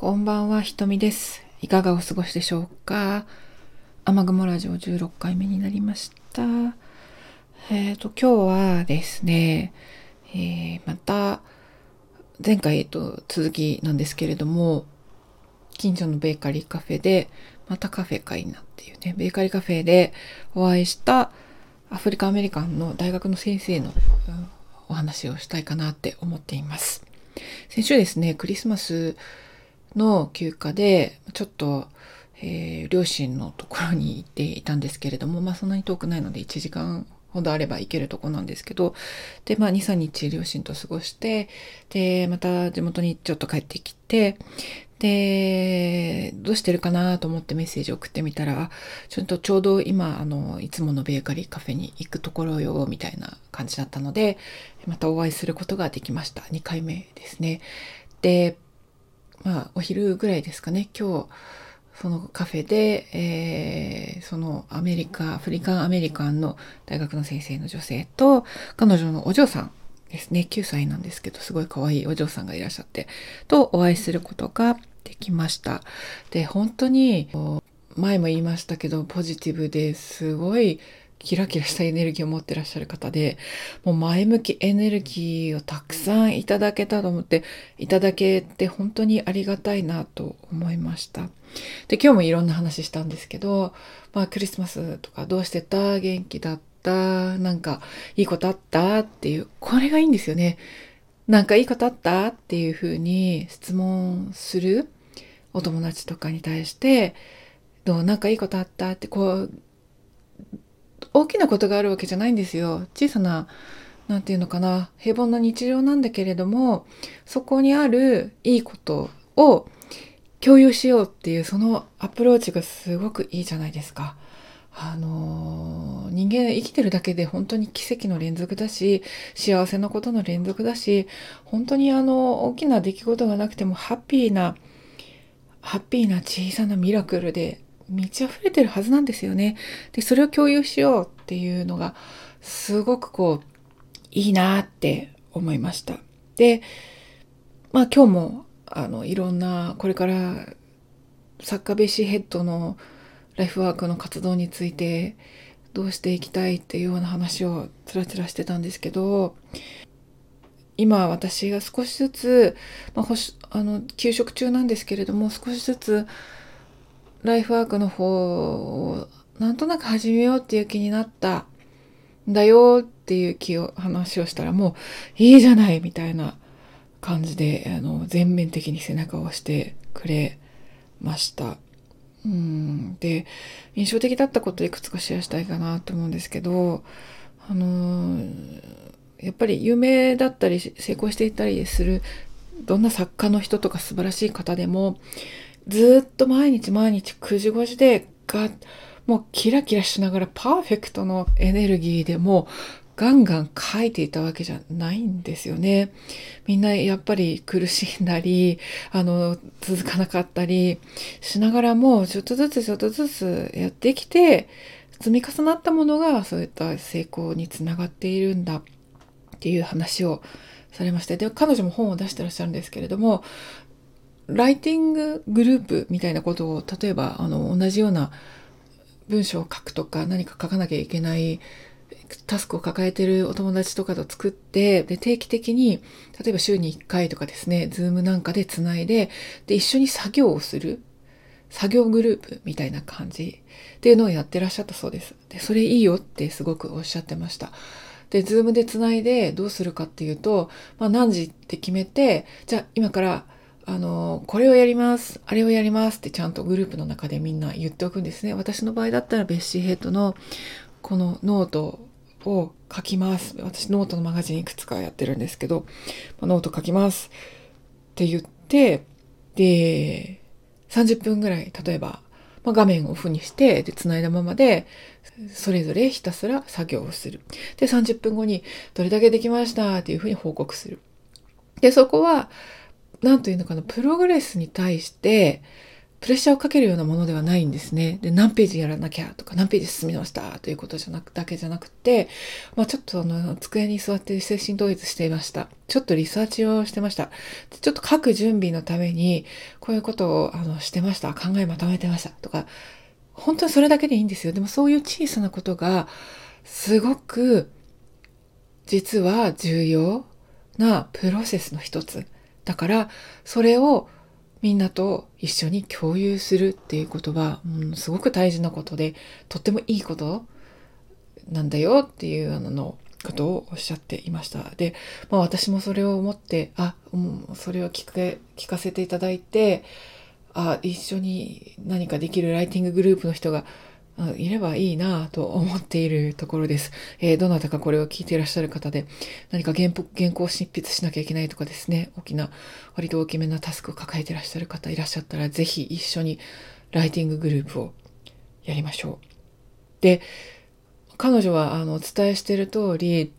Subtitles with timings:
[0.00, 1.42] こんばんは、ひとみです。
[1.60, 3.26] いかがお過ごしでしょうか？
[4.06, 6.42] 雨雲ラジオ16回目になりました。
[7.70, 9.74] えっ、と、今日はですね、
[10.32, 11.42] えーまた、
[12.42, 14.86] 前回えっと続きなんですけれども、
[15.76, 17.28] 近所のベーカリーカフェで、
[17.68, 20.14] またカフェかいなっていうね、ベーカリーカフェで
[20.54, 21.30] お会いした
[21.90, 23.92] アフリカアメリカンの大学の先生の
[24.28, 24.48] うん
[24.88, 27.04] お話をしたいかなって思っています。
[27.68, 29.14] 先週ですね、クリスマス
[29.96, 31.88] の休暇で、ちょっと、
[32.42, 38.94] えー両親のところに行っていたんですけれども、まあそんなに遠くないので1時間ほどあれば行けるとこなんですけど、
[39.44, 41.48] で、まあ2、3日両親と過ごして、
[41.90, 44.36] で、また地元にちょっと帰ってきて、
[44.98, 48.70] で、どうしてるかなと思ってメッセージ送ってみたら、
[49.08, 54.36] ちょっとちょうど今、あの、いつものベーカリーカフェに行くところよ、みたいな感じだったので、
[54.86, 56.42] またお会いすることができました。
[56.42, 57.60] 2回目ですね。
[58.20, 58.56] で、
[59.44, 61.26] まあ、お昼ぐらいですかね、今日、
[62.00, 68.44] そのカフェで、えーそのアメリカ、アフリカンアメリカンの大学の先生の女性と、
[68.76, 69.72] 彼女のお嬢さん
[70.10, 73.08] ですね、9歳なんですけど、すごい可愛いお嬢さんがいらっしゃって、
[73.48, 75.82] とお会いすることができました。
[76.30, 77.28] で、本当に、
[77.96, 80.80] 前も言いましたけど、ポジティブですごい
[81.20, 83.38] キラキラしたエネルギーを持ってらっしゃる方で、
[83.84, 87.44] もう前向きエネルギーをたくさんいただけたと思って、
[87.78, 91.28] いただけて本当にありがたいなと思いました。
[91.88, 93.74] で、今日もいろんな話したんですけど、
[94.12, 96.00] まあクリスマスとかどうしてた？
[96.00, 97.38] 元気だった？
[97.38, 97.82] なんか
[98.16, 99.00] いいことあった？
[99.00, 100.56] っていう、これがいいんですよね。
[101.28, 102.28] なんかいいことあった？
[102.28, 104.88] っていうふうに質問する
[105.52, 107.14] お友達とかに対して、
[107.84, 108.04] どう？
[108.04, 108.92] なんかいいことあった？
[108.92, 109.52] ってこう、
[111.12, 112.86] 大きなことがあるわけじゃないんですよ。
[112.94, 113.46] 小さな、
[114.08, 116.86] なんていうのかな、平凡な日常なんだけれども、
[117.24, 119.68] そこにあるいいことを
[120.40, 124.16] 共有しようっていうそのアプローチがすごくいいじゃないですか。
[124.72, 129.02] あのー人間生きてるだけで本当に奇跡の連続だし、
[129.34, 131.06] 幸せなことの連続だし、
[131.44, 134.56] 本当にあの、大きな出来事がなくてもハッピーな、
[135.62, 137.60] ハッピーな小さなミラクルで
[137.90, 139.56] 満ち溢れてるはずなんですよね。
[139.92, 141.94] で、それを共有しようっていうのが、
[142.40, 143.46] すごくこう、
[144.10, 145.98] いいなって思いました。
[146.36, 146.62] で、
[147.72, 150.46] まあ今日も、あの、いろんな、これから、
[151.42, 152.76] サッカーベーシーヘッドの
[153.36, 155.16] ライフワークの活動について、
[155.72, 159.34] どうしていきたいっていうような話をつらつらしてたんですけど、
[160.76, 162.56] 今私が少しずつ、
[162.94, 163.06] まあ、
[163.50, 166.06] あの休職中なんですけれども少しずつ
[167.22, 169.08] ライフワークの方を
[169.38, 171.46] なんとなく始めようっていう気になった
[172.28, 174.70] んだよっていう気を話をしたらも
[175.18, 176.36] ういいじゃないみたいな
[177.00, 180.38] 感じであの全面的に背中を押してくれ
[181.00, 181.56] ました。
[182.24, 183.24] うんで
[183.74, 186.84] 印象的だったこといくつかシェアしたいかなと思うんですけど
[187.48, 188.22] あの
[189.18, 192.02] やっぱり有名だったり成功していたりする
[192.66, 194.98] どんな作家の人とか素晴らしい方でも
[195.70, 198.50] ずっと毎日毎日9時5時でが
[199.06, 202.48] もうキラキラしながらパーフェクトのエネルギーでも
[202.96, 205.90] ガンガン書いていたわけじゃないんですよね。
[206.46, 208.58] みんなやっぱり苦しんだり、
[208.92, 210.78] あの、続かなかったり
[211.22, 214.48] しながらも、ちょっとずつちょっとずつやってきて、
[215.00, 218.62] 積み重なったものがそういった成功につながっているんだっ
[219.40, 220.20] ていう話を
[220.70, 223.24] されまして、で、彼女も本を出してらっしゃるんですけれども、
[224.34, 228.10] ライティンググループみたいなことを、例えば、あの、同じような
[229.08, 231.40] 文章を書くとか何か書かなきゃいけない
[232.26, 235.82] タスクを抱えてるお友達とかと作って、で、定期的に、
[236.22, 239.10] 例えば週に1回とかですね、ズームなんかでつないで、
[239.46, 240.80] で、一緒に作業をする。
[241.50, 243.42] 作業グループみたいな感じ
[243.76, 245.14] っていうのをやってらっしゃったそうです。
[245.28, 247.50] で、それいいよってすごくおっしゃってました。
[248.10, 250.48] で、 Zoom でつないでどうするかっていうと、
[250.78, 253.24] まあ何時って決めて、じゃあ今から、
[253.66, 258.34] あの、これをやります、あれをやりますってちゃんとグループの中でみんな言っておくんですね。
[258.34, 260.14] 私の場合だったらベッシーヘッドの
[260.82, 261.78] このノート
[262.24, 263.36] を書きます。
[263.38, 265.66] 私ノートのマガジンいくつかやってるんですけど、
[266.20, 268.84] ノート書きますって言って、
[269.34, 270.20] で、
[270.70, 272.00] 30分ぐらい、例えば、
[272.44, 274.66] まあ、画面をオフにして、で、繋いだままで、
[275.32, 277.20] それぞれひたすら作業をする。
[277.56, 278.42] で、30分後に、
[278.74, 280.78] どれだけできましたっていうふうに報告する。
[281.60, 282.30] で、そこは、
[283.02, 285.42] なんというのかな、プログレスに対して、
[286.00, 287.98] プレッシャーをかけるようなものではないんですね。
[288.00, 292.08] で、何ページやらなきゃとか、何ページ進みましたということじゃなく、だけじゃなくて、
[292.56, 295.48] まあちょっとあの、机に座って精神統一していました。
[295.68, 297.10] ちょっとリサーチをしてました。
[297.60, 299.26] ちょっと書く準備のために、
[299.60, 301.12] こういうことをあのしてました。
[301.12, 302.46] 考えまとめてましたとか、
[303.12, 304.32] 本当にそれだけでいいんですよ。
[304.32, 305.86] でもそういう小さなことが、
[306.44, 307.50] すごく、
[308.64, 310.06] 実は重要
[310.56, 312.06] なプロセスの一つ。
[312.50, 312.88] だから、
[313.24, 313.88] それを
[314.42, 318.96] みんなと一緒に共有するっていうことは、うん、すごく大事なことで、
[319.28, 320.24] とってもいいこと
[321.30, 324.50] なんだよっていうあのことをおっしゃっていました。
[324.56, 324.74] で、
[325.10, 327.92] まあ私もそれを思って、あ、うん、それを聞か
[328.36, 329.62] 聞かせていただいて、
[330.34, 333.44] あ、一緒に何かできるライティンググループの人が
[334.16, 336.72] いればいいなぁと思っているところです。
[337.00, 338.86] えー、どなたかこれを聞いていらっしゃる方で、
[339.30, 342.30] 何か原原稿を執筆しなきゃいけないとかですね、大きな、
[342.74, 346.18] 割と大きめなタスクを抱えていらっしゃる方いらっしゃったら、ぜひ一緒に
[346.72, 347.72] ライティンググループを
[348.44, 349.06] やりましょう。
[349.80, 350.00] で、
[350.96, 353.12] 彼女はあのお伝えしている通り、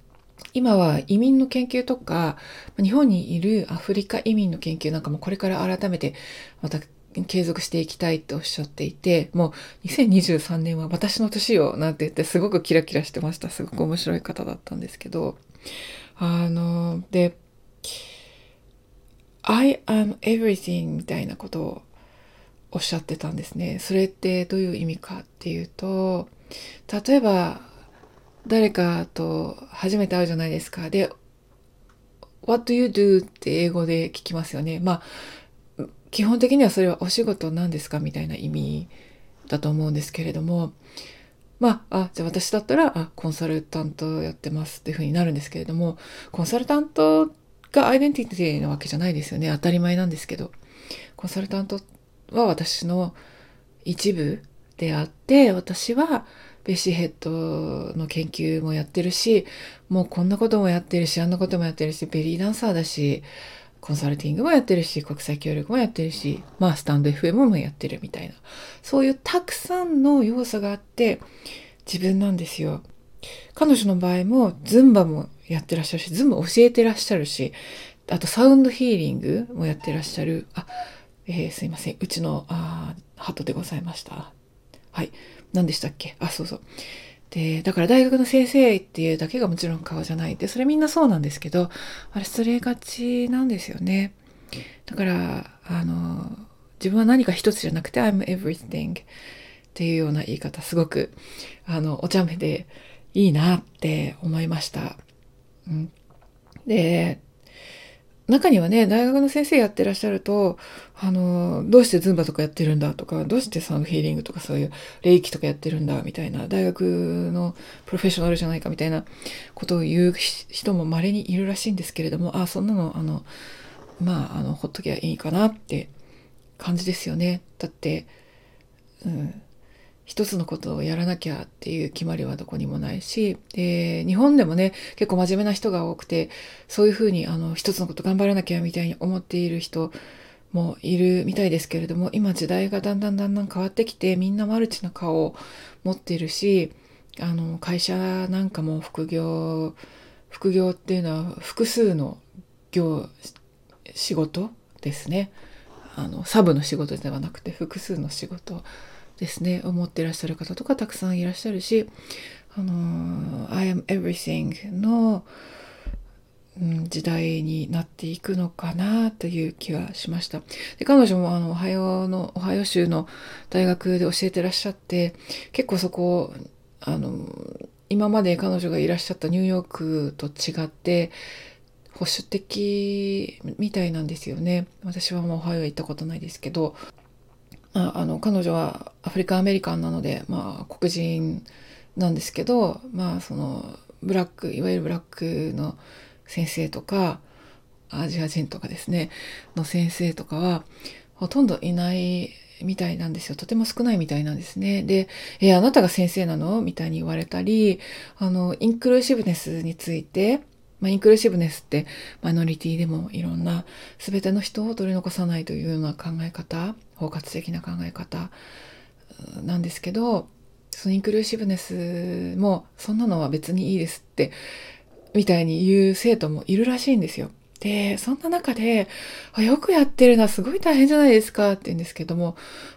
[0.53, 2.37] 今は移民の研究とか、
[2.81, 6.13] 日本にいるアフリカ移民の研究なんかもこれから改めて
[6.61, 6.79] また
[7.27, 9.53] 継続していきたいっておっしゃっていて、も
[9.83, 13.49] う2023年は私の年よなんて言ってすごくキラキラしてました。
[13.49, 15.37] すごく面白い方だったんですけど、
[16.17, 17.37] あの、で、
[19.43, 21.81] I am everything みたいなことを
[22.71, 23.79] おっしゃってたんですね。
[23.79, 26.29] それってどういう意味かっていうと、
[27.07, 27.61] 例えば
[28.47, 30.89] 誰かと初めて会うじゃないですか。
[30.89, 31.11] で、
[32.43, 33.19] What do you do?
[33.19, 34.79] って英語で聞きますよね。
[34.79, 35.01] まあ
[36.11, 38.87] 基本的にはそれはお仕事なんですかみたいな意味
[39.47, 40.73] だと思うんですけれども
[41.61, 45.99] まあ、あ、じゃあ私だったら、あ、コンサルタントやってますっていうふうになるんですけれども、
[46.31, 47.31] コンサルタント
[47.71, 49.51] がアイデンティティなわけじゃないですよね。
[49.51, 50.51] 当たり前なんですけど。
[51.15, 51.79] コンサルタント
[52.31, 53.13] は私の
[53.85, 54.41] 一部
[54.77, 56.25] であって、私は
[56.63, 59.45] ベシヘッドの研究もやってるし、
[59.87, 63.21] もうこんなこともやってるし、あんなこともやってるし、ベリーダンサーだし、
[63.81, 68.35] コンサルティングもやってるし、国際協力もやってるし、まあスタンド FM もやってるみたいな。
[68.83, 71.19] そういうたくさんの要素があって
[71.91, 72.83] 自分なんですよ。
[73.53, 77.53] 彼女の場合もズンバもやってらっしゃるし、ズンバ教えてらっしゃるし、
[78.09, 80.47] あとサウンドヒーリングもやってらっしゃる。
[80.53, 80.67] あ、
[81.27, 81.97] えー、すいません。
[81.99, 84.31] うちの、あ、鳩でございました。
[84.91, 85.11] はい。
[85.53, 86.15] 何でしたっけ？
[86.19, 86.61] あ、そうそう。
[87.31, 91.69] で、だから大学の先生っていうだけがもちろん顔じゃないで、それみんなそうなんですけど、
[92.11, 94.13] あれ失礼がちなんですよね。
[94.85, 96.37] だから、あの、
[96.79, 99.03] 自分は何か一つじゃなくて、I'm everything っ
[99.73, 101.13] ていうような言い方、すごく、
[101.65, 102.67] あの、お茶目で
[103.13, 104.97] いいなって思いました。
[105.67, 105.91] うん、
[106.67, 107.21] で、
[108.31, 110.57] 中にはね、大学の先生やってらっしゃると、
[110.95, 117.55] あの、どうしてズンバとかやってるんだとか、どうしてサウンドヒーリングとかそういう霊気とかやってるんだみたいな、大学の
[117.85, 119.05] プロフェッショナルじゃないかみたいな
[119.53, 123.23] ことを言う人も稀にいるらしいんですけれども、あ、そんなの、あの、
[124.01, 125.89] まあ、あの、ほっときゃいいかなって
[126.57, 127.41] 感じですよね。
[127.59, 128.07] だって、
[129.05, 129.41] うん、
[130.05, 136.29] 一つのことをやらなきゃっていう決まりはどこにもないし、で、日本でもね、結構真面目な人が多くて、
[136.67, 139.91] そういうふうに、あの、一つのこと頑張らなきゃみたいに思っている人
[140.51, 145.35] もいるみたいですけれども、今時代がだんだんだんだん変わってきて、みんなマルチな顔を
[145.83, 146.71] 持っているし、
[147.19, 147.95] あの、会社
[148.27, 149.75] なんかも副業、
[150.29, 152.17] 副業っていうのは複数の
[152.71, 153.07] 業、
[153.93, 154.51] 仕事
[154.81, 155.31] ですね。
[155.95, 158.63] あの、サブの仕事ではなくて複数の仕事
[159.21, 161.87] ですね思ってらっしゃる方とかたくさんいらっしゃるし
[162.57, 165.23] あの I am everything の、
[166.59, 170.41] うん、時代になっていくのかなという気はしました。
[170.79, 173.07] で彼女もあのオハヨのオハヨ州の
[173.51, 175.13] 大学で教えてらっしゃって
[175.51, 176.33] 結構そこ
[176.81, 177.27] あの
[177.89, 181.11] 今まで彼女がいらっしゃったニューヨークと違って
[181.93, 184.65] 保守的みたいなんですよね。
[184.83, 186.75] 私はもうオハヨ行ったことないですけど
[187.73, 191.45] あ、あの彼女はアフリカアメリカンなので、まあ、黒人
[191.97, 195.77] なんですけど、まあ、そのブラックいわゆるブラックの
[196.25, 197.19] 先生とか
[197.89, 199.09] アジア人とかですね
[199.55, 200.63] の先生とかは
[201.15, 202.31] ほとんどいない
[202.63, 203.35] みたいなんですよ。
[203.35, 204.83] とても少ないみたいなんですね。
[204.83, 205.07] で、
[205.39, 206.61] え、あなたが先生なの？
[206.61, 207.79] みたいに言われたり、
[208.17, 210.41] あの、インクルーシブネスについて、
[210.81, 211.85] まあ、インクルーシブネスって
[212.21, 213.63] マイノリティでもいろんな
[213.99, 218.29] 全ての人を取り残さないというような考え方包括的な考え方
[219.43, 220.27] なんですけど
[220.71, 224.31] そのインクルーシブネスもそんなのは別にいいですって
[225.13, 227.29] みたいに言う生徒もいるらしいんですよ。
[227.59, 228.87] で、そんな中で、
[229.33, 232.35] あよくやってるな、すごい大変じゃないですかって言うんですけども、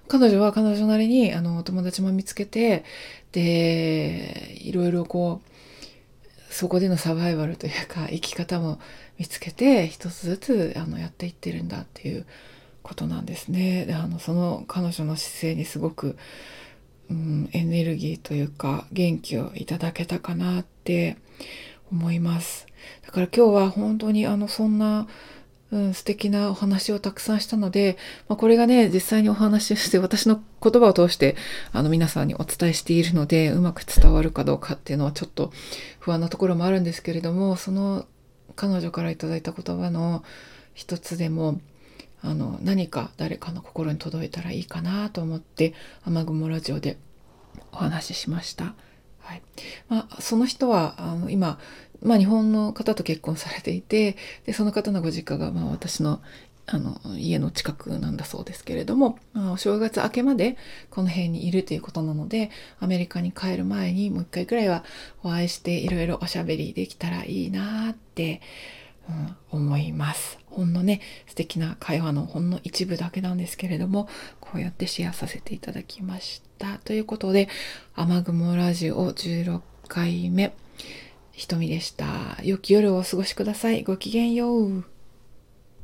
[0.08, 2.84] 彼女は彼女なりに、あの、友達も見つけて、
[3.32, 5.53] で、いろいろこう、
[6.54, 8.78] そこでのサバイバルというか、生き方も
[9.18, 12.26] 見つけて、一つずつ、あの、やっていってるんだっていう
[12.84, 13.87] ことなんですね。
[13.87, 16.16] で、あの、その彼女の姿勢にすごく、
[17.11, 21.16] うん、エネルギーというか、元気をいただけたかなって
[21.90, 22.68] 思います。
[23.04, 25.08] だから今日は本当にあの、そんな、
[25.75, 31.35] うん、素敵なお話をたくさんしたので、まあ、これがね、実際にお話をして私の言葉を通して
[31.73, 35.52] あの皆さんにお伝えしているので、うまく伝わるかどうかっていうのはちょっと
[35.99, 38.07] 不安なところもあるんですけれども、その
[38.54, 40.23] 彼女からいただいた言葉の
[40.75, 41.61] 一つでも、
[42.23, 46.99] あの何か誰かの心に届いたらいいかなと思って雨雲ラジオで
[47.73, 48.76] お話ししました。
[49.19, 49.43] はい
[49.88, 51.59] まあ、その人はあの今
[52.04, 56.20] まあ、日本の方と結婚されていてでその方のご実家がまあ私の
[56.66, 60.56] あの家の近くなんだそうですけれども、まあ、お正月明けまで
[60.90, 64.82] この辺にいるということなのでアメリカに帰る前にもう一回くらいは
[65.23, 68.40] お会いしていろいろおしゃべりできたらいいなって、
[69.52, 70.38] うん、思います。
[70.46, 74.08] ほんのね素敵な会話のほんの一部だけなんですけれども
[74.40, 76.78] こうやってシェアさせていただきました。
[76.78, 77.49] ということで
[77.94, 80.54] 雨雲ラジオ16回目。
[81.37, 82.38] 瞳でした。
[82.43, 83.83] 良き夜をお過ごしください。
[83.83, 84.93] ごきげんよう。